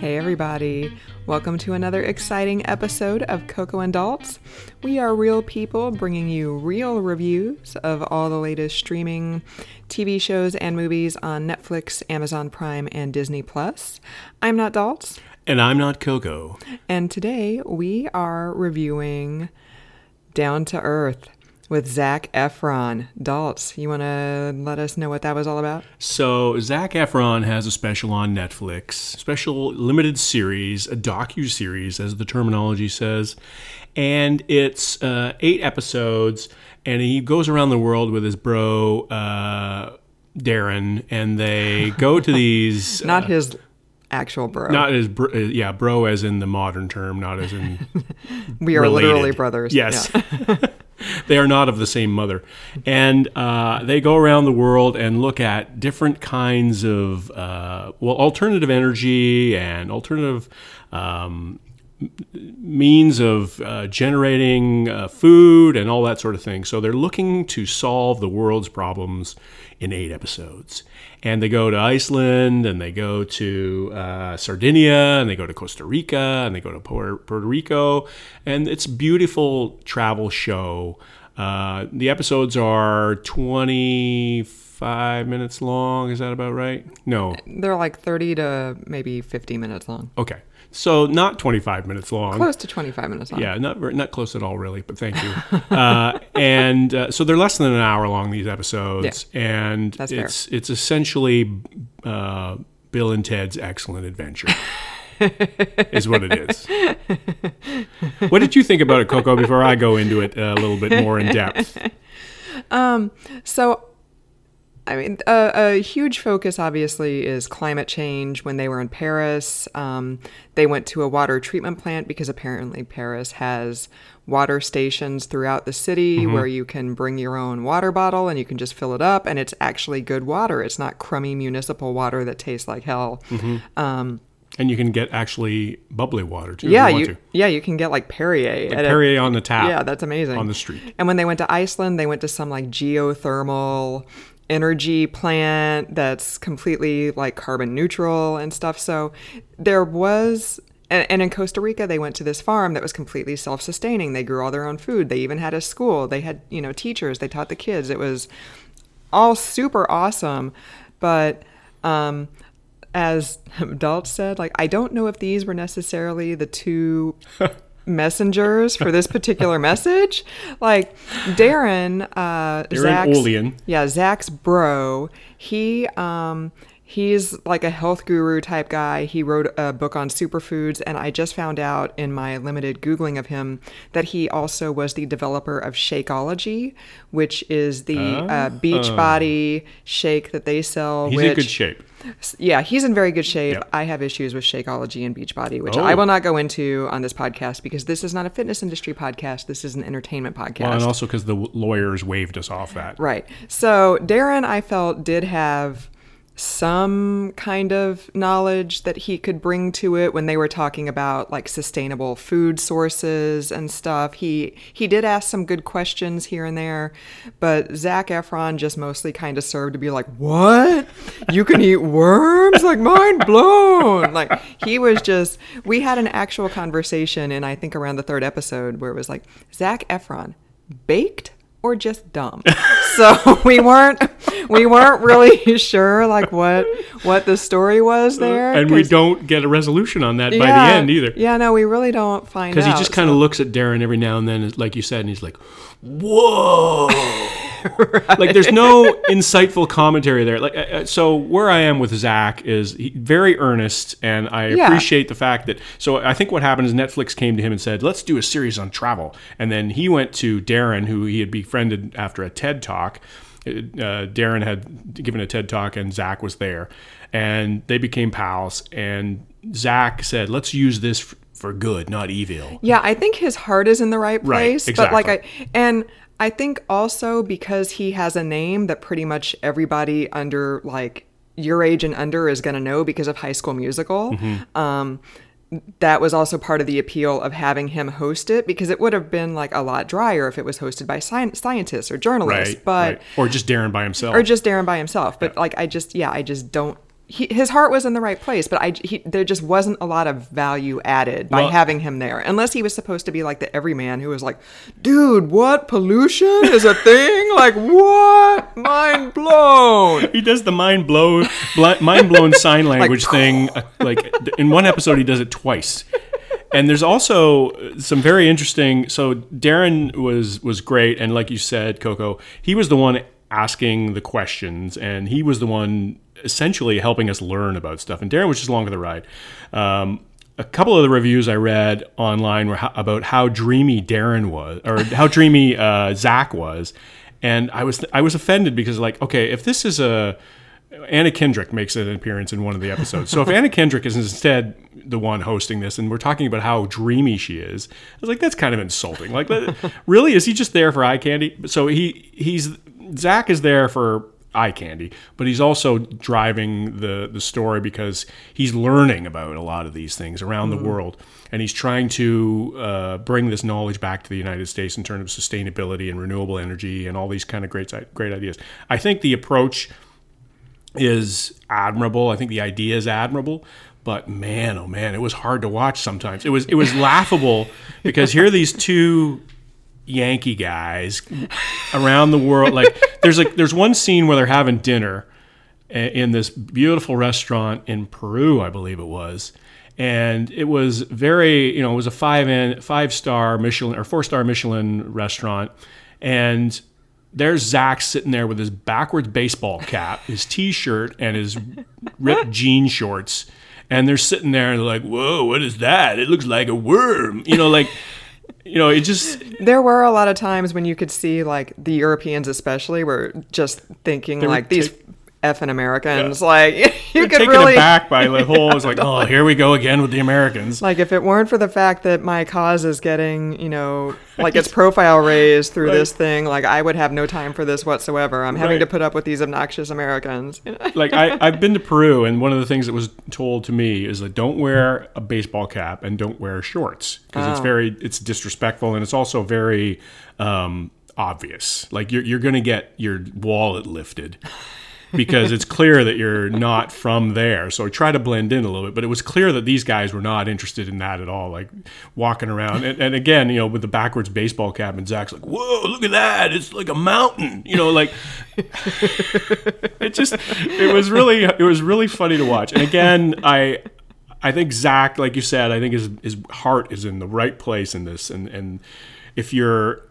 [0.00, 0.92] Hey, everybody.
[1.26, 4.38] Welcome to another exciting episode of Coco and Dalts.
[4.82, 9.42] We are real people bringing you real reviews of all the latest streaming
[9.88, 14.00] TV shows and movies on Netflix, Amazon Prime, and Disney Plus.
[14.42, 16.58] I'm not Dalts, And I'm not Coco.
[16.88, 19.48] and today we are reviewing
[20.34, 21.28] Down to Earth
[21.68, 23.08] with Zac Efron.
[23.20, 25.84] Dalts, you want to let us know what that was all about?
[25.98, 32.16] So Zac Efron has a special on Netflix, special limited series, a docu series, as
[32.16, 33.36] the terminology says,
[33.94, 36.48] and it's uh, eight episodes,
[36.84, 39.96] and he goes around the world with his bro uh,
[40.38, 43.04] Darren, and they go to these.
[43.04, 43.56] Not uh, his
[44.10, 44.70] actual bro.
[44.70, 47.86] Not as bro, uh, yeah, bro as in the modern term, not as in
[48.60, 49.08] we are related.
[49.08, 49.74] literally brothers.
[49.74, 50.10] Yes.
[50.14, 50.56] Yeah.
[51.26, 52.42] they are not of the same mother.
[52.84, 58.16] And uh, they go around the world and look at different kinds of, uh, well,
[58.16, 60.48] alternative energy and alternative
[60.92, 61.58] um,
[62.30, 66.64] means of uh, generating uh, food and all that sort of thing.
[66.64, 69.36] So they're looking to solve the world's problems
[69.80, 70.82] in eight episodes.
[71.26, 75.52] And they go to Iceland and they go to uh, Sardinia and they go to
[75.52, 78.06] Costa Rica and they go to Puerto, Puerto Rico.
[78.46, 81.00] And it's a beautiful travel show.
[81.36, 86.12] Uh, the episodes are 25 minutes long.
[86.12, 86.86] Is that about right?
[87.06, 87.34] No.
[87.44, 90.12] They're like 30 to maybe 50 minutes long.
[90.16, 90.42] Okay.
[90.70, 92.36] So not 25 minutes long.
[92.36, 93.40] Close to 25 minutes long.
[93.40, 94.82] Yeah, not not close at all, really.
[94.82, 95.30] But thank you.
[95.76, 100.24] uh, and uh, so they're less than an hour long these episodes, and That's fair.
[100.24, 101.60] it's it's essentially
[102.04, 102.56] uh,
[102.90, 104.48] Bill and Ted's Excellent Adventure.
[105.92, 106.66] is what it is.
[108.28, 109.34] what did you think about it, Coco?
[109.34, 111.78] Before I go into it a little bit more in depth.
[112.70, 113.10] Um,
[113.44, 113.84] So,
[114.86, 118.44] I mean, a, a huge focus obviously is climate change.
[118.44, 120.20] When they were in Paris, um,
[120.54, 123.88] they went to a water treatment plant because apparently Paris has
[124.26, 126.32] water stations throughout the city mm-hmm.
[126.32, 129.26] where you can bring your own water bottle and you can just fill it up,
[129.26, 130.62] and it's actually good water.
[130.62, 133.22] It's not crummy municipal water that tastes like hell.
[133.30, 133.78] Mm-hmm.
[133.78, 134.20] Um,
[134.58, 136.70] and you can get actually bubbly water too.
[136.70, 137.16] Yeah, if you, you, to.
[137.32, 138.72] yeah, you can get like Perrier.
[138.72, 139.68] at a- Perrier on the tap.
[139.68, 140.38] Yeah, that's amazing.
[140.38, 140.94] on the street.
[140.98, 144.06] And when they went to Iceland, they went to some like geothermal
[144.48, 148.78] energy plant that's completely like carbon neutral and stuff.
[148.78, 149.12] So
[149.58, 150.60] there was.
[150.88, 154.12] And, in Costa Rica, they went to this farm that was completely self-sustaining.
[154.12, 155.08] They grew all their own food.
[155.08, 156.06] They even had a school.
[156.06, 157.18] They had, you know, teachers.
[157.18, 157.90] They taught the kids.
[157.90, 158.28] It was
[159.12, 160.52] all super awesome.
[161.00, 161.42] But
[161.82, 162.28] um,
[162.94, 163.38] as
[163.78, 167.14] Dalt said, like I don't know if these were necessarily the two
[167.86, 170.24] messengers for this particular message.
[170.60, 170.96] Like
[171.36, 173.54] Darren, uh, Darren Zac's, Olien.
[173.66, 175.08] yeah, Zac's bro.
[175.38, 176.52] He um
[176.88, 179.04] he's like a health guru type guy.
[179.06, 183.18] He wrote a book on superfoods, and I just found out in my limited googling
[183.18, 183.60] of him
[183.92, 186.74] that he also was the developer of Shakeology,
[187.10, 191.08] which is the uh, Beachbody shake that they sell.
[191.08, 191.82] He's which, in good shape.
[192.38, 193.54] yeah, he's in very good shape.
[193.54, 193.68] Yep.
[193.72, 195.82] I have issues with Shakeology and Beachbody, which Oh.
[195.82, 198.94] I will not go into on this podcast because this is not a fitness industry
[198.94, 199.46] podcast.
[199.46, 200.60] This is an entertainment podcast.
[200.60, 202.98] Well, and also because the lawyers waved us off that.
[203.00, 203.26] Right.
[203.48, 205.90] So Darren, I felt, did have
[206.36, 211.30] some kind of knowledge that he could bring to it when they were talking about
[211.30, 214.14] like sustainable food sources and stuff.
[214.14, 216.92] He he did ask some good questions here and there,
[217.40, 220.86] but Zac Efron just mostly kind of served to be like, "What?
[221.32, 222.62] You can eat worms?
[222.62, 225.38] Like mind blown!" Like he was just.
[225.64, 229.08] We had an actual conversation, and I think around the third episode where it was
[229.08, 229.22] like
[229.52, 230.34] Zac Efron
[230.86, 231.32] baked
[231.66, 232.42] or just dumb.
[232.94, 234.00] so we weren't
[234.48, 236.66] we weren't really sure like what
[237.02, 238.52] what the story was uh, there.
[238.52, 241.12] And we don't get a resolution on that by the end either.
[241.16, 242.54] Yeah, no, we really don't find out.
[242.54, 245.00] Because he just kind of looks at Darren every now and then, like you said,
[245.00, 245.36] and he's like,
[245.82, 246.88] "Whoa!"
[248.18, 250.38] Like there's no insightful commentary there.
[250.40, 254.48] Like uh, uh, so, where I am with Zac is he, very earnest, and I
[254.48, 254.66] Yeah.
[254.66, 255.58] appreciate the fact that.
[255.78, 258.22] So I think what happened is Netflix came to him and said, "Let's do a
[258.22, 262.30] series on travel," and then he went to Darren, who he had befriended after a
[262.30, 263.00] TED talk.
[263.46, 266.68] Uh, Darren had given a TED talk, and Zac was there,
[267.12, 268.64] and they became pals.
[268.72, 269.24] And
[269.54, 272.58] Zac said, "Let's use this." f- For good, not evil.
[272.62, 274.70] Yeah, I think his heart is in the right Right, place.
[274.74, 275.20] But like I
[275.52, 275.84] and
[276.18, 281.62] I think also because he has a name that pretty much everybody under like your
[281.62, 284.12] age and under is gonna know because of High School Musical.
[284.12, 284.58] Mm-hmm.
[284.58, 285.00] Um,
[285.78, 288.92] that was also part of the appeal of having him host it because it would
[288.92, 292.56] have been like a lot drier if it was hosted by sci- scientists or journalists.
[292.56, 293.02] Right, but right.
[293.16, 294.14] or just Darren by himself.
[294.14, 295.20] or just Darren by himself.
[295.20, 298.20] But like I just yeah, I just don't he, his heart was in the right
[298.20, 301.80] place, but I he, there just wasn't a lot of value added by Well- having
[301.80, 304.38] him there, unless he was supposed to be like the everyman who was like,
[304.82, 307.32] "Dude, what pollution is a thing?
[307.36, 308.56] like what?
[308.56, 311.22] Mind blown." he does the mind blow
[311.54, 313.98] bl- mind blown sign language thing uh, like
[314.38, 315.84] in one episode he does it twice
[316.52, 321.80] and there's also some very interesting so darren was was great and like you said
[321.80, 327.08] coco he was the one asking the questions and he was the one essentially helping
[327.08, 329.06] us learn about stuff and darren was just along for the ride
[329.54, 330.00] um,
[330.38, 334.82] a couple of the reviews I read online were about how dreamy Darren was, or
[334.94, 336.74] how dreamy uh, Zac was,
[337.22, 340.18] and I was I was offended because like, okay, if this is a
[340.88, 343.10] Anna Kendrick makes an appearance in one of the episodes.
[343.10, 346.66] So if Anna Kendrick is instead the one hosting this, and we're talking about how
[346.66, 349.12] dreamy she is, I was like, that's kind of insulting.
[349.12, 349.30] Like,
[349.86, 351.38] really, is he just there for eye candy?
[351.46, 352.50] So he he's
[352.96, 354.06] Zac is there for
[354.36, 359.66] eye candy, but he's also driving the the story because he's learning about a lot
[359.66, 360.96] of these things around the world,
[361.32, 365.16] and he's trying to uh, bring this knowledge back to the United States in terms
[365.16, 368.36] of sustainability and renewable energy and all these kind of great great ideas.
[368.68, 369.70] I think the approach
[370.74, 372.10] is admirable.
[372.10, 373.44] I think the idea is admirable.
[373.84, 376.24] But man, oh man, it was hard to watch sometimes.
[376.24, 377.46] It was it was laughable
[377.84, 379.20] because here are these two
[379.86, 381.02] Yankee guys
[381.72, 382.52] around the world.
[382.52, 385.06] Like there's like there's one scene where they're having dinner
[385.70, 389.32] eh, in this beautiful restaurant in Peru, I believe it was.
[389.78, 393.84] And it was very, you know, it was a five in five star Michelin or
[393.84, 395.52] four star Michelin restaurant.
[396.00, 396.60] And
[397.12, 401.38] there's Zac sitting there with his backwards baseball cap, his t-shirt, and his
[402.00, 403.26] ripped jean shorts.
[403.70, 406.00] And they're sitting there and they're like, "Whoa, what is that?
[406.00, 407.68] It looks like a worm." You know, like,
[408.46, 411.52] you know, it just There were a lot of times when you could see like
[411.58, 414.85] the Europeans, especially, were just thinking like these ta-
[415.22, 416.20] effing Americans.
[416.22, 418.54] Like you they're could taken really aback by the whole.
[418.54, 420.62] It's like, oh, here we go again with the Americans.
[420.62, 424.36] like if it weren't for the fact that my cause is getting you know like
[424.36, 428.24] its profile raised through this thing, like I would have no time for this whatsoever.
[428.24, 428.60] I'm having Right.
[428.60, 430.40] to put up with these obnoxious Americans.
[430.74, 433.52] like I, I've been to Peru, and one of the things that was told to
[433.52, 437.76] me is that don't wear a baseball cap and don't wear shorts because it's very
[437.80, 439.80] it's disrespectful and it's also very
[440.18, 441.70] um, obvious.
[441.72, 444.16] Like you're you're gonna get your wallet lifted.
[444.92, 447.50] Because it's clear that you're not from there.
[447.50, 449.64] So I try to blend in a little bit, but it was clear that these
[449.64, 451.30] guys were not interested in that at all.
[451.30, 451.50] Like
[451.94, 455.26] walking around, and, and again, you know, with the backwards baseball cap, and Zac's like,
[455.26, 456.32] "Whoa, look at that!
[456.32, 457.92] It's like a mountain," you know, like
[458.36, 460.14] it just
[460.46, 462.52] it was really it was really funny to watch.
[462.52, 463.62] And again, I
[464.22, 467.38] I think Zach, like you said, I think his his heart is in the right
[467.38, 468.10] place in this.
[468.10, 468.60] And and
[469.14, 469.85] if you're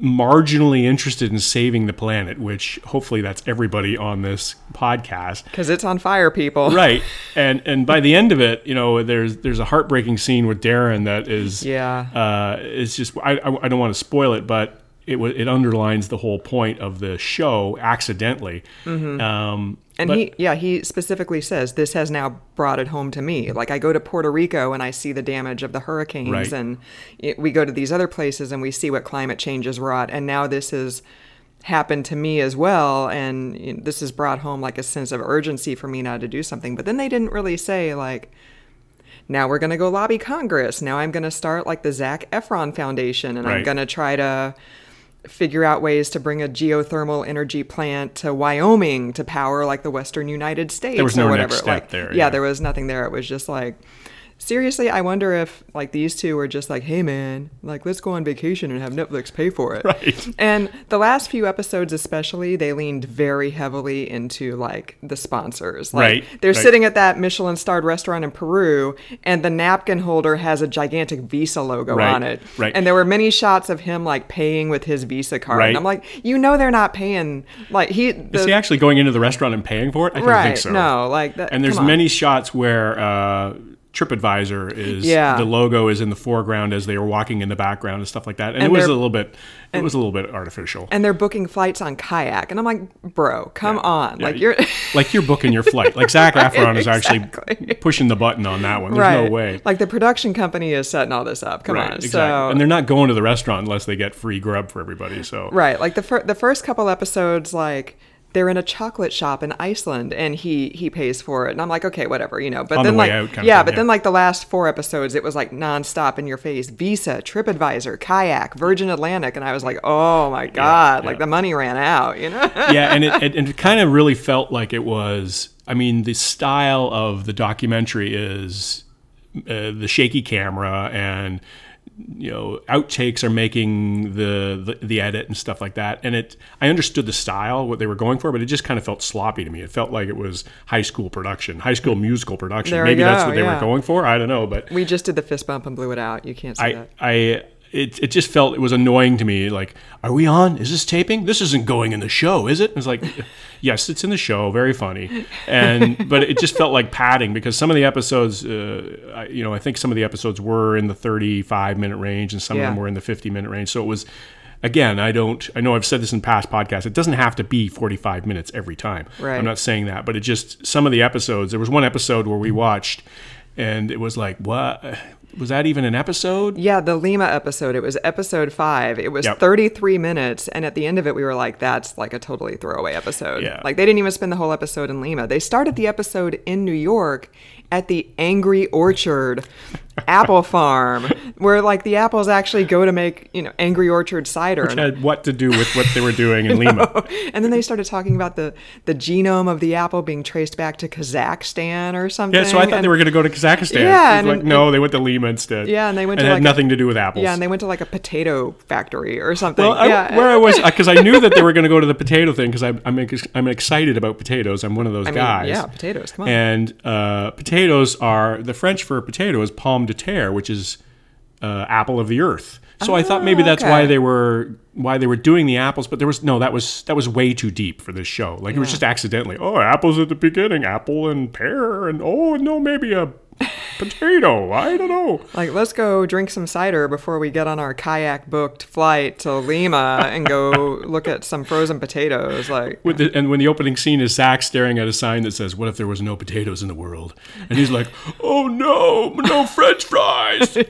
[0.00, 5.84] marginally interested in saving the planet, which hopefully that's everybody on this podcast, Because it's
[5.84, 6.70] on fire, people.
[6.72, 7.02] right?
[7.36, 10.60] And and by the end of it, you know, there's there's a heartbreaking scene with
[10.62, 12.06] Darren that is Yeah.
[12.14, 16.08] uh, it's just I, I, I don't want to spoil it, but it it underlines
[16.08, 18.62] the whole point of the show accidentally.
[18.86, 23.20] Um, And but- he, yeah, he specifically says this has now brought it home to
[23.20, 23.50] me.
[23.52, 26.52] Like I go to Puerto Rico and I see the damage of the hurricanes, Right.
[26.52, 26.78] and
[27.18, 30.08] it, we go to these other places and we see what climate change has wrought.
[30.12, 31.02] And now this has
[31.64, 35.10] happened to me as well, and you know, this has brought home like a sense
[35.10, 36.76] of urgency for me now to do something.
[36.76, 38.32] But then they didn't really say like.
[39.30, 40.80] Now we're going to go lobby Congress.
[40.80, 44.16] Now I'm going to start like the Zac Efron Foundation and I'm going to try
[44.16, 44.54] to
[45.26, 49.90] figure out ways to bring a geothermal energy plant to Wyoming to power like the
[49.90, 51.48] western United States There was or no whatever.
[51.48, 52.30] next step like, there, Yeah, yeah.
[52.30, 53.04] there was nothing there.
[53.04, 53.76] It was just like
[54.38, 58.12] seriously, I wonder if like these two were just like, "Hey man, like let's go
[58.12, 60.28] on vacation and have Netflix pay for it." Right.
[60.38, 65.92] And the last few episodes especially, they leaned very heavily into like the sponsors.
[65.92, 66.56] Like, Right, They're right.
[66.56, 71.20] sitting at that Michelin starred restaurant in Peru and the napkin holder has a gigantic
[71.20, 72.40] Visa logo Right, on it.
[72.56, 72.72] right.
[72.74, 75.58] And there were many shots of him like paying with his Visa card.
[75.58, 75.68] Right.
[75.68, 79.12] And I'm like, you know they're not paying like he is he actually going into
[79.12, 80.14] the restaurant and paying for it?
[80.14, 80.44] I don't right.
[80.44, 80.70] think so.
[80.70, 83.54] No, like that And there's many shots where uh,
[83.98, 85.36] TripAdvisor is Yeah.
[85.36, 88.26] the logo is in the foreground as they are walking in the background and stuff
[88.26, 88.54] like that.
[88.54, 89.34] And, And it was a little bit
[89.74, 90.88] it was a little bit artificial.
[90.90, 92.50] and they're booking flights on kayak.
[92.50, 94.18] And I'm like, bro, come on.
[94.20, 94.56] Yeah, like you- you're
[94.94, 95.94] like you're booking your flight.
[95.96, 97.74] Like Zac Efron is actually exactly.
[97.74, 98.92] pushing the button on that one.
[98.92, 99.24] There's right.
[99.24, 99.60] no way.
[99.64, 101.64] Like the production company is setting all this up.
[101.64, 101.96] Come Right, on.
[101.96, 102.10] exactly.
[102.10, 105.22] So and they're not going to the restaurant unless they get free grub for everybody.
[105.22, 105.78] So Right.
[105.78, 107.98] Like the fir- the first couple episodes, like
[108.32, 111.68] they're in a chocolate shop in Iceland, and he he pays for it, and I'm
[111.68, 112.64] like, okay, whatever, you know.
[112.64, 113.76] But On then way like, out yeah, thing, but yeah.
[113.76, 117.98] then like the last four episodes, it was like nonstop in your face: Visa, TripAdvisor,
[118.00, 121.24] Kayak, Virgin Atlantic, and I was like, oh my god, like yeah.
[121.24, 122.42] the money ran out, you know.
[122.70, 126.14] yeah, and it, it, it kind of really felt like it was I mean, the
[126.14, 128.84] style of the documentary is
[129.36, 131.40] uh, the shaky camera and
[132.16, 136.36] you know outtakes are making the, the the edit and stuff like that and it
[136.60, 139.02] i understood the style what they were going for but it just kind of felt
[139.02, 142.76] sloppy to me it felt like it was high school production high school musical production
[142.76, 143.54] There maybe that's what they yeah.
[143.54, 145.92] were going for i don't know but We just did the fist bump and blew
[145.92, 146.24] it out.
[146.24, 146.90] You can't see I, that.
[147.00, 149.50] I, it, it just felt it was annoying to me.
[149.50, 150.58] Like, are we on?
[150.58, 151.24] Is this taping?
[151.26, 152.72] This isn't going in the show, is it?
[152.76, 153.02] It's like,
[153.60, 154.50] yes, it's in the show.
[154.50, 159.12] Very funny, and but it just felt like padding because some of the episodes, uh,
[159.14, 162.32] I, you know, I think some of the episodes were in the thirty-five minute range,
[162.32, 163.70] and some of them were in the fifty minute range.
[163.70, 164.06] So it was.
[164.60, 165.48] Again, I don't.
[165.54, 166.84] I know I've said this in past podcasts.
[166.84, 169.06] It doesn't have to be forty-five minutes every time.
[169.20, 169.38] Right.
[169.38, 171.52] I'm not saying that, but it just some of the episodes.
[171.52, 173.04] There was one episode where we watched,
[173.56, 174.82] and it was like, what
[175.36, 176.56] was that even an episode?
[176.58, 177.74] Yeah, the Lima episode.
[177.76, 178.98] It was episode five.
[178.98, 179.38] It was Yep.
[179.38, 180.48] 33 minutes.
[180.48, 183.42] And at the end of it, we were like, that's like a totally throwaway episode.
[183.42, 183.60] Yeah.
[183.62, 185.26] Like, they didn't even spend the whole episode in Lima.
[185.26, 187.30] They started the episode in New York
[187.70, 189.46] at the Angry Orchard
[190.06, 191.04] apple farm,
[191.38, 194.62] where like the apples actually go to make, you know, Angry Orchard cider.
[194.64, 197.04] Which had what to do with what they were doing in Lima.
[197.32, 200.76] and then they started talking about the, the genome of the apple being traced back
[200.78, 202.38] to Kazakhstan or something.
[202.40, 203.80] Yeah, so I thought and- they were going to go to Kazakhstan.
[203.82, 205.68] Yeah, and- like no, they went to Lima instead.
[205.68, 207.22] Yeah, and they went and to it like had a- nothing to do with apples.
[207.22, 209.64] Yeah, and they went to like a potato factory or something.
[209.64, 211.86] well, I, where I was because I knew that they were going to go to
[211.86, 212.98] the potato thing because I'm I'm,
[213.34, 214.64] I'm excited about potatoes.
[214.64, 215.48] I'm one of those I mean, guys.
[215.48, 216.12] yeah, potatoes.
[216.12, 216.28] Come on.
[216.28, 220.78] And uh, potatoes are the French for potato is pomme de terre, which is
[221.42, 222.60] uh, apple of the earth.
[222.84, 223.70] So I thought maybe Ah, that's okay.
[223.70, 226.82] why they were why they were doing the apples, but there was no that was
[226.84, 228.36] that was way too deep for this show.
[228.40, 229.36] Like it was just accidentally.
[229.36, 233.06] Oh, apples at the beginning, apple and pear, and oh no, maybe a
[233.78, 234.52] potato.
[234.52, 235.20] I don't know.
[235.34, 239.34] Like, let's go drink some cider before we get on our kayak booked flight to
[239.36, 240.50] Lima and go
[240.84, 242.50] look at some frozen potatoes.
[242.50, 245.32] Like, With the, and when the opening scene is Zac staring at a sign that
[245.32, 247.14] says, "What if there was no potatoes in the world?"
[247.48, 247.88] and he's like,
[248.22, 250.56] "Oh no, no French fries!"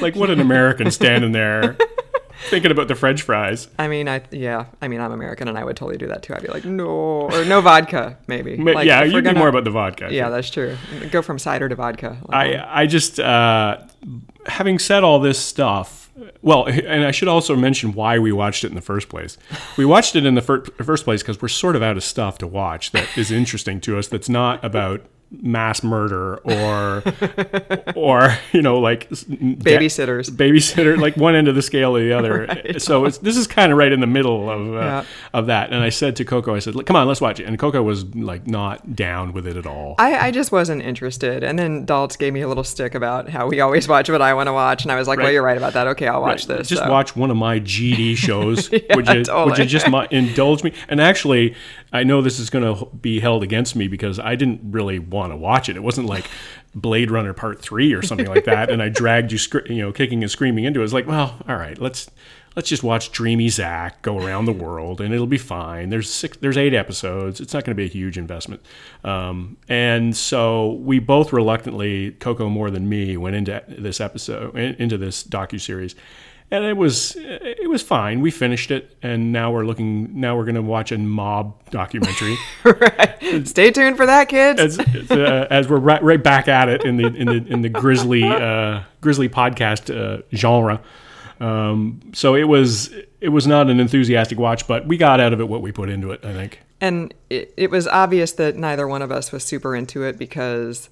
[0.00, 1.76] Like what an American standing there
[2.50, 3.68] thinking about the French fries.
[3.78, 6.34] I mean, I yeah, I mean, I'm American and I would totally do that too.
[6.34, 8.56] I'd be like, no, or no vodka, maybe.
[8.56, 10.08] Ma- Like, yeah, you'd be gonna- more about the vodka.
[10.10, 10.76] Yeah, that's true.
[11.10, 12.18] Go from cider to vodka.
[12.28, 13.78] Like, I I just uh,
[14.46, 15.98] having said all this stuff.
[16.42, 19.38] Well, and I should also mention why we watched it in the first place.
[19.78, 22.36] We watched it in the fir- first place because we're sort of out of stuff
[22.38, 24.08] to watch that is interesting to us.
[24.08, 25.00] That's not about
[25.40, 27.02] mass murder or
[27.96, 30.30] or you know like de- Babysitters.
[30.30, 33.72] babysitter like one end of the scale or the other so it's, this is kind
[33.72, 35.04] of right in the middle of uh, Yeah.
[35.32, 37.58] of that and i said to coco i said come on let's watch it and
[37.58, 41.44] coco was like not down with it at all I, I just wasn't interested.
[41.44, 44.34] And then Dalts gave me a little stick about how we always watch what I
[44.34, 44.82] want to watch.
[44.82, 45.86] And I was like, well, you're right about that.
[45.88, 46.68] Okay, I'll watch this.
[46.68, 48.70] Just So- watch one of my GD shows.
[48.70, 49.24] would you?
[49.28, 50.72] Would you just indulge me?
[50.88, 51.54] And actually,
[51.92, 55.21] I know this is going to be held against me because I didn't really want
[55.30, 55.76] to watch it.
[55.76, 56.28] It wasn't like
[56.74, 59.92] Blade Runner Part Three or something like that, and I dragged you, scr- you know,
[59.92, 60.84] kicking and screaming into it.
[60.84, 62.10] It's like, well, all right, let's
[62.56, 65.90] let's just watch Dreamy Zac go around the world, and it'll be fine.
[65.90, 67.40] There's six, there's eight episodes.
[67.40, 68.62] It's not going to be a huge investment.
[69.04, 74.98] Um, and so we both reluctantly, Coco more than me, went into this episode, into
[74.98, 75.94] this docu series,
[76.52, 78.20] and it was it was fine.
[78.20, 80.20] We finished it, and now we're looking.
[80.20, 82.36] Now we're going to watch a mob documentary.
[82.64, 83.48] right.
[83.48, 84.60] Stay tuned for that, kids.
[84.60, 84.78] as
[85.10, 88.22] uh, as we're right, right back at it in the in the in the grizzly
[88.22, 90.82] uh, grizzly podcast uh, genre.
[91.40, 92.92] Um, so it was
[93.22, 95.88] it was not an enthusiastic watch, but we got out of it what we put
[95.88, 96.22] into it.
[96.22, 96.60] I think.
[96.82, 100.90] And it, it was obvious that neither one of us was super into it because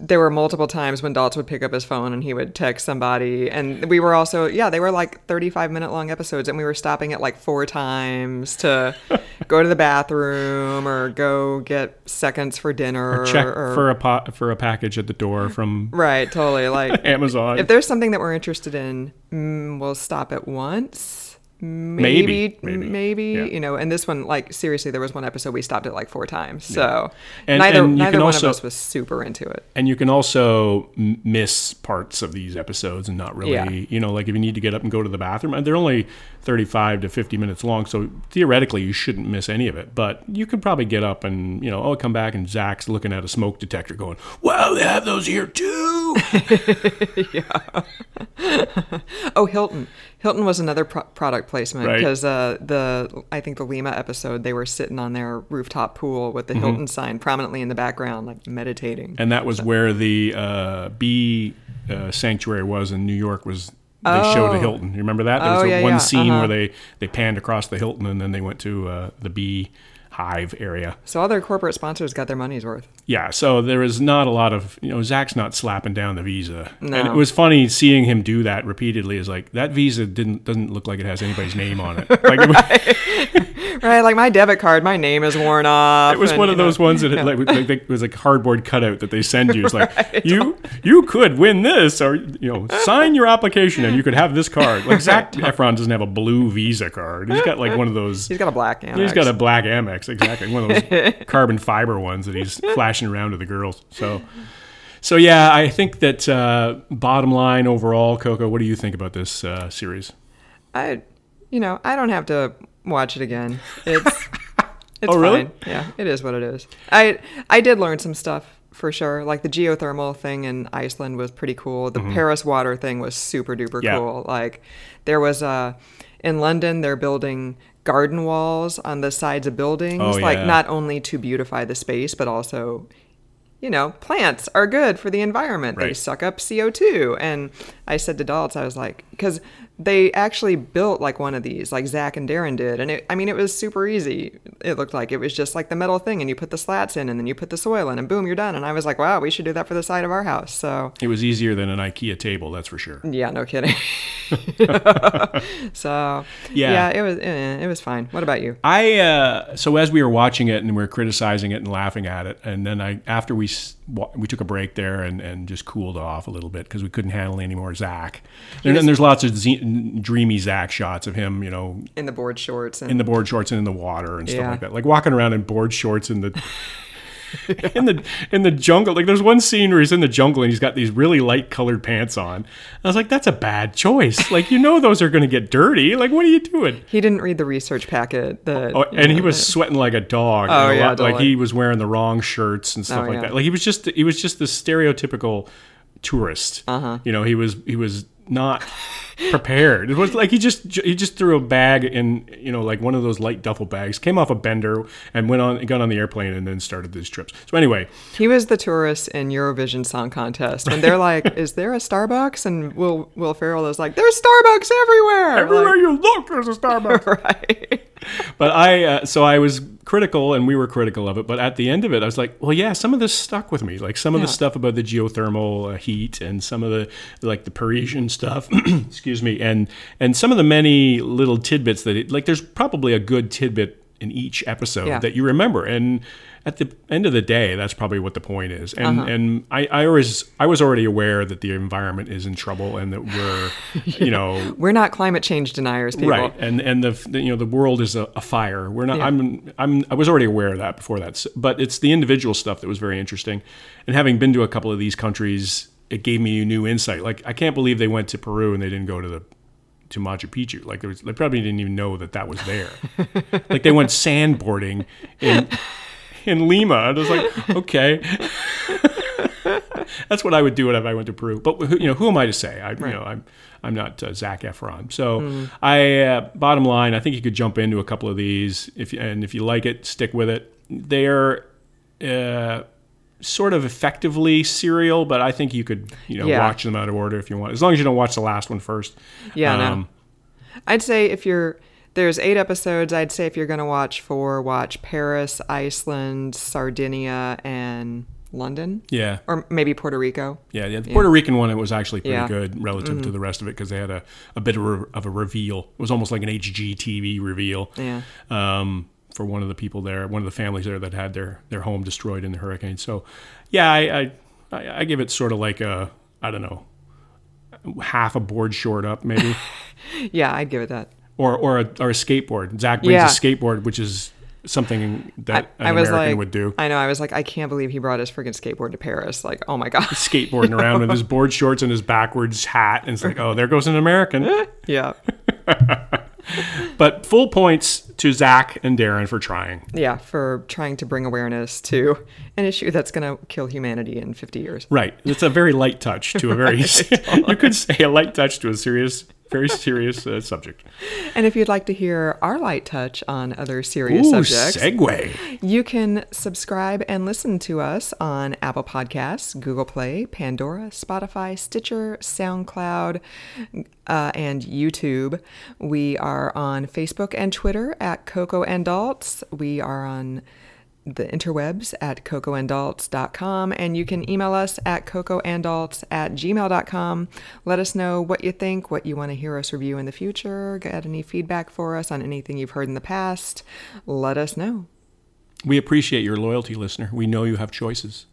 [0.00, 2.84] there were multiple times when Dalts would pick up his phone and he would text
[2.86, 3.50] somebody.
[3.50, 6.74] And we were also, yeah, they were like 35 minute long episodes and we were
[6.74, 8.94] stopping at like four times to
[9.48, 13.22] go to the bathroom or go get seconds for dinner.
[13.22, 16.68] Or check or- for a po- for a package at the door from Right, totally.
[16.68, 17.58] Like, Amazon.
[17.58, 21.27] if there's something that we're interested in, mm, we'll stop at once.
[21.60, 23.44] Maybe, Maybe, maybe, maybe, yeah.
[23.44, 23.74] you know.
[23.74, 26.64] And this one, like seriously, there was one episode we stopped it like four times.
[26.64, 27.10] So
[27.48, 29.64] And- neither and neither one also- of us was super into it.
[29.74, 33.68] and you can also miss parts of these episodes and not really, Yeah.
[33.88, 35.66] you know, like if you need to get up and go to the bathroom, and
[35.66, 36.06] they're only
[36.48, 37.84] 35 to 50 minutes long.
[37.84, 39.94] So theoretically, you shouldn't miss any of it.
[39.94, 43.12] But you could probably get up and, you know, oh, come back and Zac's looking
[43.12, 46.16] at a smoke detector going, wow, they have those here too.
[47.34, 47.82] Yeah.
[49.36, 49.86] oh, Hilton.
[50.18, 51.98] Hilton was another pro- product placement Right.
[51.98, 56.32] because uh, the I think the Lima episode they were sitting on their rooftop pool
[56.32, 56.62] with the Mm-hmm.
[56.64, 59.16] Hilton sign prominently in the background, like meditating.
[59.18, 61.54] and that was where the uh, bee
[61.90, 63.70] uh, sanctuary was in New York was
[64.04, 64.60] they showed a Oh.
[64.60, 64.92] Hilton.
[64.92, 65.40] You remember that?
[65.40, 65.98] There was Oh, yeah, one yeah.
[65.98, 66.38] scene Uh-huh.
[66.40, 69.70] where they, they panned across the Hilton and then they went to uh, the bee
[70.10, 70.96] hive area.
[71.04, 72.88] So other corporate sponsors got their money's worth.
[73.06, 76.22] Yeah, so there is not a lot of you know Zac's not slapping down the
[76.24, 79.16] visa, and it was funny seeing him do that repeatedly.
[79.16, 82.10] Is like that visa didn't doesn't look like it has anybody's name on it.
[82.10, 83.46] Like it was,
[83.82, 86.14] Right, like my debit card, my name is worn off.
[86.14, 88.14] it was and, one of know, those ones that it, like, like it was like
[88.14, 89.64] a cardboard cutout that they send you.
[89.64, 89.90] It's like
[90.24, 94.34] you you could win this, or you know, sign your application and you could have
[94.34, 94.86] this card.
[94.86, 97.30] Like Zac Efron doesn't have a blue Visa card.
[97.30, 98.28] He's got like one of those.
[98.28, 98.98] He's got a black Amex.
[98.98, 100.52] He's got a black Amex, exactly.
[100.52, 103.84] One of those carbon fiber ones that he's flashing around to the girls.
[103.90, 104.22] So,
[105.00, 109.12] so yeah, I think that uh, bottom line overall, Coco, what do you think about
[109.12, 110.12] this uh, series?
[110.74, 111.02] I,
[111.50, 112.52] you know, I don't have to
[112.90, 113.60] watch it again.
[113.86, 114.06] It's,
[115.02, 115.44] it's Oh, really?
[115.44, 115.52] fine.
[115.66, 116.66] Yeah, it is what it is.
[116.90, 117.18] I,
[117.50, 119.24] I did learn some stuff for sure.
[119.24, 121.90] Like the geothermal thing in Iceland was pretty cool.
[121.90, 123.84] The Paris water thing was super duper Mm-hmm.
[123.86, 123.98] Yeah.
[123.98, 124.24] cool.
[124.26, 124.62] Like
[125.04, 125.76] there was a,
[126.22, 130.44] in London, they're building garden walls on the sides of buildings, Oh, like yeah.
[130.44, 132.86] not only to beautify the space, but also
[133.60, 135.76] you know, plants are good for the environment.
[135.80, 137.16] They suck up CO2.
[137.18, 137.50] And
[137.88, 139.40] I said to Dalts, I was like, because
[139.80, 142.80] they actually built like one of these, like Zac and Darren did.
[142.80, 144.36] And it, I mean, it was super easy.
[144.64, 146.96] It looked like it was just like the metal thing, and you put the slats
[146.96, 148.54] in, and then you put the soil in, and boom, you're done.
[148.56, 150.52] And I was like, wow, we should do that for the side of our house.
[150.52, 153.00] So, It was easier than an IKEA table, that's for sure.
[153.04, 153.74] yeah, no kidding.
[155.72, 156.72] so, Yeah.
[156.72, 158.06] yeah, it was, eh, it was fine.
[158.10, 158.56] What about you?
[158.64, 162.06] I uh, so as we were watching it and we were criticizing it and laughing
[162.06, 163.46] at it, and then I after we
[164.14, 166.90] we took a break there and, and just cooled off a little bit because we
[166.90, 168.22] couldn't handle any more Zac.
[168.64, 169.56] And then there's lots of z-
[170.00, 173.26] dreamy Zac shots of him, you know, In the board shorts and in the board
[173.26, 174.50] shorts and in the water and stuff Yeah.
[174.50, 174.74] like that.
[174.74, 176.42] Like walking around in board shorts in the
[177.74, 178.94] in the in the jungle.
[178.94, 181.50] Like there's one scene where he's in the jungle and he's got these really light
[181.50, 182.46] colored pants on.
[182.84, 184.30] I was like, that's a bad choice.
[184.30, 185.96] Like you know those are going to get dirty.
[185.96, 186.82] Like what are you doing?
[186.86, 188.44] he didn't read the research packet.
[188.44, 190.48] That, Oh, and he was sweating like a dog.
[190.50, 193.08] Oh, and a yeah, lot- like he was wearing the wrong shirts and stuff Oh,
[193.08, 193.20] like yeah.
[193.22, 193.34] that.
[193.34, 195.48] Like he was just he was just the stereotypical
[196.02, 196.62] tourist.
[196.68, 196.98] Uh-huh.
[197.04, 198.62] You know, he was he was not
[199.30, 199.90] prepared.
[199.90, 202.94] It was like he just he just threw a bag in you know like one
[202.94, 205.96] of those light duffel bags, came off a bender, and went on got on the
[205.96, 207.32] airplane and then started these trips.
[207.50, 211.74] So anyway, He was the tourist in Eurovision Song Contest and they're like, "Is there
[211.74, 216.48] a Starbucks?" and Will Will Ferrell is like, "There's Starbucks everywhere." everywhere you look, there's
[216.48, 217.06] a Starbucks.
[217.18, 217.88] Right.
[218.36, 221.26] But I, uh, so I was critical, and we were critical of it.
[221.26, 223.50] But at the end of it, I was like, well, yeah, some of this stuck
[223.50, 223.78] with me.
[223.78, 226.88] Like some of the stuff about the geothermal uh, heat, and some of the
[227.26, 228.48] like the Parisian stuff.
[228.86, 229.68] excuse me, and
[230.00, 232.24] and some of the many little tidbits that it, like.
[232.26, 234.98] There's probably a good tidbit in each episode Yeah.
[235.00, 236.00] that you remember, and
[236.46, 238.72] at the end of the day, that's probably what the point is.
[238.74, 239.08] And Uh-huh.
[239.10, 242.92] and I, I always I was already aware that the environment is in trouble, and
[242.92, 243.50] that we're
[244.04, 246.10] you know We're not climate change deniers, people.
[246.10, 248.70] Right, and and the, the you know the world is a, a fire.
[248.70, 248.98] We're not.
[248.98, 249.06] Yeah.
[249.06, 252.60] I'm I'm I was already aware of that before that, but it's the individual stuff
[252.60, 253.42] that was very interesting.
[253.88, 257.02] And having been to a couple of these countries, it gave me a new insight.
[257.02, 259.22] Like I can't believe they went to Peru and they didn't go to the
[259.90, 260.64] to Machu Picchu.
[260.64, 262.70] Like there was, they probably didn't even know that that was there.
[263.48, 264.84] like they went sandboarding
[265.20, 265.48] in
[266.26, 266.74] in Lima.
[266.74, 268.02] I was like, okay.
[270.08, 271.40] That's what I would do if I went to Peru.
[271.40, 272.60] But who- you know, who am I to say?
[272.60, 273.24] I, you know, I'm
[273.62, 274.92] I'm not uh, Zac Efron.
[274.92, 278.70] So I, uh, bottom line, I think you could jump into a couple of these
[278.76, 280.52] if you, and if you like it, stick with it.
[280.70, 281.46] They're
[282.02, 282.62] uh,
[283.20, 286.38] sort of effectively serial, but I think you could you know Yeah.
[286.46, 288.20] watch them out of order if you want, as long as you don't watch the
[288.20, 288.96] last one first.
[289.34, 289.64] Yeah, no.
[289.64, 289.88] Um,
[290.66, 291.58] I'd say if you're
[291.94, 292.92] there's eight episodes.
[292.92, 299.18] I'd say if you're going to watch four, watch Paris, Iceland, Sardinia, and London, Yeah,
[299.26, 300.38] or maybe Puerto Rico.
[300.52, 300.78] yeah, yeah.
[300.80, 302.24] The Puerto Rican one it was actually pretty Yeah.
[302.26, 302.34] Mm-hmm.
[302.34, 304.02] good relative to the rest of it because they had a,
[304.36, 305.60] a bit of a, of a reveal.
[305.76, 307.72] It was almost like an HGTV reveal.
[307.76, 308.02] Yeah.
[308.30, 311.40] um, for one of the people there, one of the families there that had their
[311.48, 312.76] their home destroyed in the hurricane.
[312.76, 313.02] So,
[313.50, 314.12] yeah, I I,
[314.52, 315.90] I, I give it sort of like a
[316.22, 316.64] I don't know
[317.82, 319.34] half a board short up maybe,
[320.12, 320.92] Yeah, I'd give it that.
[321.16, 322.60] or or a, or a skateboard.
[322.60, 323.06] Zac brings Yeah.
[323.06, 324.12] a skateboard, which is
[324.46, 326.54] something that I an was American like, would do.
[326.56, 326.76] I know.
[326.78, 329.24] I was like, I can't believe he brought his freaking skateboard to Paris.
[329.24, 329.82] Like, oh my god.
[329.88, 333.48] Skateboarding around with his board shorts and his backwards hat, and it's like, oh, there
[333.48, 334.22] goes an American.
[334.68, 334.92] yeah.
[336.76, 339.64] But full points to Zac and Darren for trying.
[339.74, 342.04] Yeah, for trying to bring awareness to
[342.36, 344.66] an issue that's going to kill humanity in 50 years.
[344.70, 344.98] Right.
[345.04, 346.58] It's a very light touch to a very,
[347.26, 350.64] you could say a light touch to a serious very serious uh, subject.
[351.14, 355.38] And if you'd like to hear our light touch on other serious Ooh, subjects, segue.
[355.42, 361.98] you can subscribe and listen to us on Apple Podcasts, Google Play, Pandora, Spotify, Stitcher,
[362.00, 363.00] SoundCloud,
[363.86, 365.20] uh, and YouTube.
[365.58, 369.24] We are on Facebook and Twitter at Coco and Dalts.
[369.30, 370.22] We are on
[370.96, 377.08] the interwebs at cocoandalts.com and you can email us at cocoandalts at gmail.com
[377.44, 379.92] let us know what you think what you want to hear us review in the
[379.92, 383.42] future get any feedback for us on anything you've heard in the past
[383.86, 384.66] let us know
[385.44, 386.90] We appreciate your loyalty, listener.
[386.92, 388.06] We know you have choices.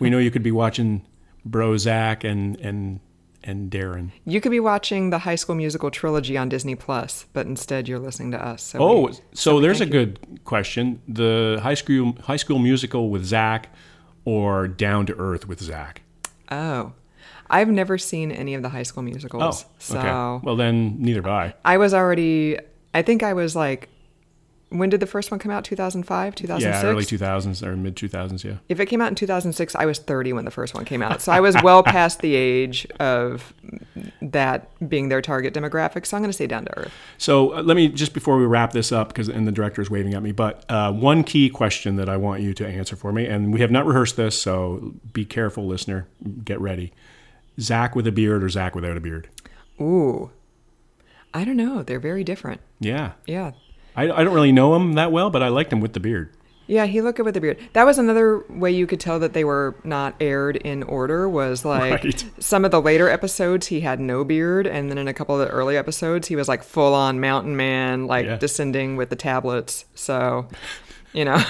[0.00, 1.02] we know you could be watching
[1.44, 2.98] Bro Zac and and
[3.46, 4.10] and Darren.
[4.24, 7.98] you could be watching the high school musical trilogy on disney plus but instead you're
[7.98, 9.90] listening to us so Oh, we- so, there's a you.
[9.90, 13.68] good question: the high school high school musical with Zac,
[14.24, 16.02] or Down to Earth with Zac.
[16.50, 16.92] oh
[17.48, 20.00] i've never seen any of the high school musicals so Oh,
[20.36, 20.44] okay.
[20.46, 21.54] Well, then neither have I.
[21.64, 22.58] i was already
[22.92, 23.88] i think i was like
[24.70, 28.42] when did the first one come out 2005 2006 Yeah, early 2000s or mid 2000s.
[28.42, 28.56] Yeah.
[28.68, 31.22] If it came out in 2006, I was 30 when the first one came out.
[31.22, 33.54] So I was well past the age of
[34.20, 36.04] that being their target demographic.
[36.04, 36.92] So I'm going to say down to earth.
[37.16, 39.88] So uh, let me just before we wrap this up, because and the director is
[39.88, 43.12] waving at me, but uh, one key question that I want you to answer for
[43.12, 46.08] me, and we have not rehearsed this, so be careful, listener.
[46.44, 46.92] Get ready.
[47.60, 49.28] Zac with a beard or Zac without a beard?
[49.80, 50.30] Ooh.
[51.32, 51.82] I don't know.
[51.82, 52.60] They're very different.
[52.80, 53.52] Yeah, Yeah.
[53.96, 56.30] I, I don't really know him that well, but I liked him with the beard.
[56.68, 57.58] Yeah, he looked good with the beard.
[57.74, 61.64] That was another way you could tell that they were not aired in order was
[61.64, 62.24] like Right.
[62.40, 65.46] some of the later episodes he had no beard and then in a couple of
[65.46, 68.36] the early episodes he was like full on mountain man like Yeah.
[68.36, 69.84] descending with the tablets.
[69.94, 70.48] So,
[71.12, 71.40] you know.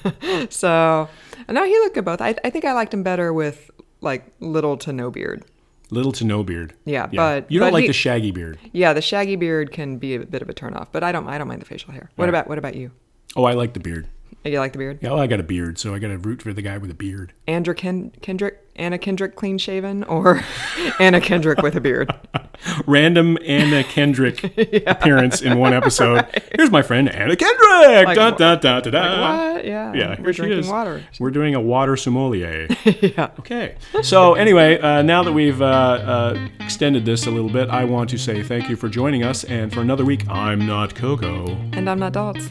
[0.50, 1.08] so,
[1.48, 2.20] no, he looked good both.
[2.20, 3.70] I I think I liked him better with
[4.02, 5.44] like little to no beard.
[5.90, 6.74] Little to no beard.
[6.84, 8.58] Yeah, but- you don't but like he- the shaggy beard.
[8.72, 11.38] Yeah, the shaggy beard can be a bit of a turnoff, but I don't I
[11.38, 12.10] don't mind the facial hair.
[12.16, 12.28] What Right.
[12.28, 12.90] about what about you?
[13.36, 14.06] Oh, I like the beard.
[14.44, 14.98] You like the beard?
[15.02, 16.90] Yeah, well, I got a beard, so I got to root for the guy with
[16.90, 17.32] a beard.
[17.46, 20.42] Andrew Ken- Kendrick, Anna Kendrick clean shaven, or
[21.00, 22.10] Anna Kendrick with a beard?
[22.86, 24.42] Random Anna Kendrick
[24.86, 26.26] appearance in one episode.
[26.56, 28.06] Here's my friend Anna Kendrick.
[28.06, 29.20] Like, dun, wh- dun, dun, dun, dun.
[29.54, 29.64] What?
[29.64, 29.92] Yeah.
[29.94, 30.68] Yeah, we're drinking is.
[30.68, 31.04] water.
[31.18, 32.68] We're doing a water sommelier.
[33.00, 33.30] yeah.
[33.38, 33.76] Okay.
[34.02, 38.10] So anyway, uh, now that we've uh, uh, extended this a little bit, I want
[38.10, 39.44] to say thank you for joining us.
[39.44, 41.46] And for another week, I'm not Coco.
[41.72, 42.50] And I'm not Dalts.